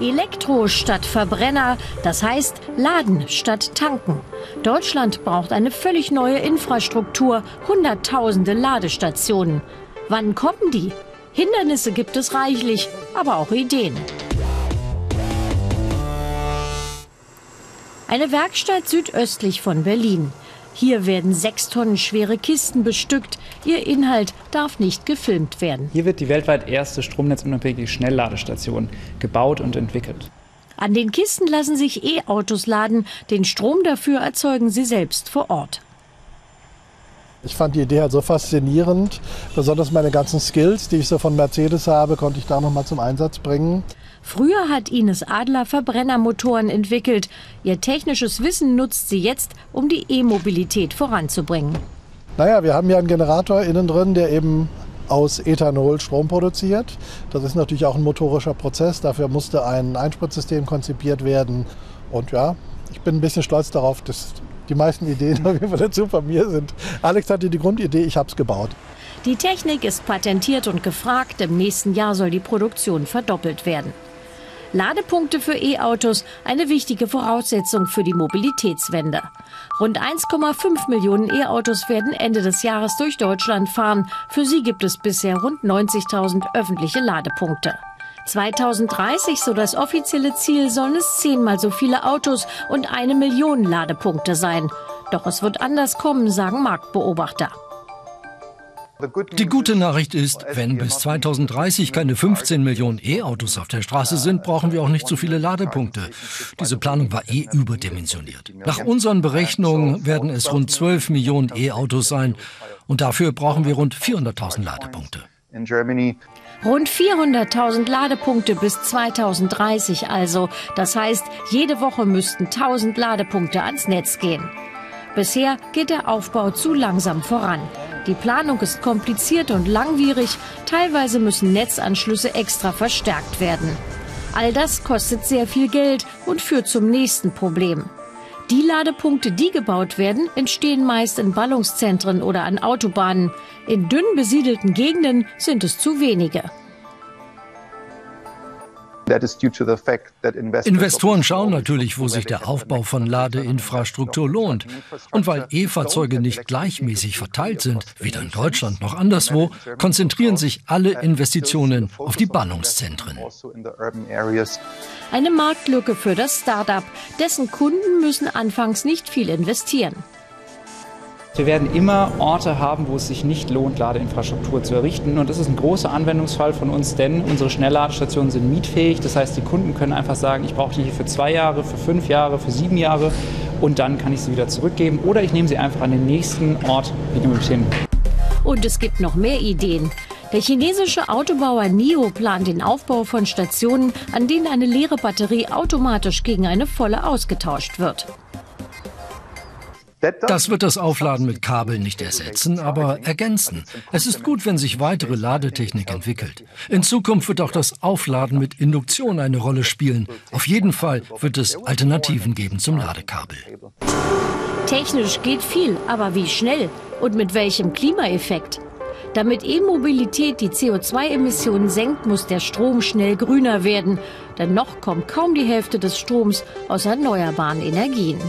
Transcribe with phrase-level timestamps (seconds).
[0.00, 4.20] Elektro statt Verbrenner, das heißt Laden statt Tanken.
[4.62, 9.62] Deutschland braucht eine völlig neue Infrastruktur, Hunderttausende Ladestationen.
[10.08, 10.92] Wann kommen die?
[11.32, 13.96] Hindernisse gibt es reichlich, aber auch Ideen.
[18.08, 20.32] Eine Werkstatt südöstlich von Berlin.
[20.78, 23.38] Hier werden sechs Tonnen schwere Kisten bestückt.
[23.64, 25.88] Ihr Inhalt darf nicht gefilmt werden.
[25.94, 30.30] Hier wird die weltweit erste stromnetzunabhängige Schnellladestation gebaut und entwickelt.
[30.76, 33.06] An den Kisten lassen sich E-Autos laden.
[33.30, 35.80] Den Strom dafür erzeugen sie selbst vor Ort.
[37.42, 39.22] Ich fand die Idee halt so faszinierend.
[39.54, 42.84] Besonders meine ganzen Skills, die ich so von Mercedes habe, konnte ich da noch mal
[42.84, 43.82] zum Einsatz bringen.
[44.26, 47.28] Früher hat Ines Adler Verbrennermotoren entwickelt.
[47.62, 51.78] Ihr technisches Wissen nutzt sie jetzt, um die E-Mobilität voranzubringen.
[52.36, 54.68] Naja, wir haben ja einen Generator innen drin, der eben
[55.06, 56.98] aus Ethanol Strom produziert.
[57.30, 59.00] Das ist natürlich auch ein motorischer Prozess.
[59.00, 61.64] Dafür musste ein Einspritzsystem konzipiert werden.
[62.10, 62.56] Und ja,
[62.90, 64.32] ich bin ein bisschen stolz darauf, dass
[64.68, 65.38] die meisten Ideen
[65.78, 66.74] dazu von mir sind.
[67.00, 68.70] Alex hatte die Grundidee, ich habe es gebaut.
[69.24, 71.40] Die Technik ist patentiert und gefragt.
[71.40, 73.92] Im nächsten Jahr soll die Produktion verdoppelt werden.
[74.72, 79.22] Ladepunkte für E-Autos eine wichtige Voraussetzung für die Mobilitätswende.
[79.80, 84.10] Rund 1,5 Millionen E-Autos werden Ende des Jahres durch Deutschland fahren.
[84.28, 87.74] Für sie gibt es bisher rund 90.000 öffentliche Ladepunkte.
[88.26, 94.34] 2030, so das offizielle Ziel, sollen es zehnmal so viele Autos und eine Million Ladepunkte
[94.34, 94.68] sein.
[95.12, 97.50] Doch es wird anders kommen, sagen Marktbeobachter.
[99.38, 104.42] Die gute Nachricht ist, wenn bis 2030 keine 15 Millionen E-Autos auf der Straße sind,
[104.42, 106.10] brauchen wir auch nicht so viele Ladepunkte.
[106.58, 108.52] Diese Planung war eh überdimensioniert.
[108.54, 112.36] Nach unseren Berechnungen werden es rund 12 Millionen E-Autos sein
[112.86, 115.24] und dafür brauchen wir rund 400.000 Ladepunkte.
[116.64, 120.48] Rund 400.000 Ladepunkte bis 2030 also.
[120.74, 124.42] Das heißt, jede Woche müssten 1000 Ladepunkte ans Netz gehen.
[125.16, 127.60] Bisher geht der Aufbau zu langsam voran.
[128.06, 130.36] Die Planung ist kompliziert und langwierig.
[130.66, 133.74] Teilweise müssen Netzanschlüsse extra verstärkt werden.
[134.34, 137.86] All das kostet sehr viel Geld und führt zum nächsten Problem.
[138.50, 143.32] Die Ladepunkte, die gebaut werden, entstehen meist in Ballungszentren oder an Autobahnen.
[143.66, 146.44] In dünn besiedelten Gegenden sind es zu wenige.
[150.64, 154.66] Investoren schauen natürlich, wo sich der Aufbau von Ladeinfrastruktur lohnt.
[155.12, 161.00] Und weil E-Fahrzeuge nicht gleichmäßig verteilt sind, weder in Deutschland noch anderswo, konzentrieren sich alle
[161.02, 163.18] Investitionen auf die Ballungszentren.
[165.12, 166.84] Eine Marktlücke für das Start-up.
[167.20, 169.94] Dessen Kunden müssen anfangs nicht viel investieren.
[171.36, 175.18] Wir werden immer Orte haben, wo es sich nicht lohnt, Ladeinfrastruktur zu errichten.
[175.18, 179.00] Und das ist ein großer Anwendungsfall von uns, denn unsere Schnellladestationen sind mietfähig.
[179.00, 181.76] Das heißt, die Kunden können einfach sagen, ich brauche die hier für zwei Jahre, für
[181.76, 183.12] fünf Jahre, für sieben Jahre
[183.60, 184.98] und dann kann ich sie wieder zurückgeben.
[185.04, 187.66] Oder ich nehme sie einfach an den nächsten Ort wieder mit hin.
[188.42, 189.90] Und es gibt noch mehr Ideen.
[190.32, 196.22] Der chinesische Autobauer NIO plant den Aufbau von Stationen, an denen eine leere Batterie automatisch
[196.22, 198.06] gegen eine volle ausgetauscht wird.
[200.00, 203.64] Das wird das Aufladen mit Kabeln nicht ersetzen, aber ergänzen.
[203.92, 206.44] Es ist gut, wenn sich weitere Ladetechnik entwickelt.
[206.68, 210.06] In Zukunft wird auch das Aufladen mit Induktion eine Rolle spielen.
[210.32, 213.38] Auf jeden Fall wird es Alternativen geben zum Ladekabel.
[214.66, 216.68] Technisch geht viel, aber wie schnell
[217.00, 218.60] und mit welchem Klimaeffekt?
[219.14, 223.98] Damit E-Mobilität die CO2-Emissionen senkt, muss der Strom schnell grüner werden.
[224.36, 228.20] Denn noch kommt kaum die Hälfte des Stroms aus erneuerbaren Energien.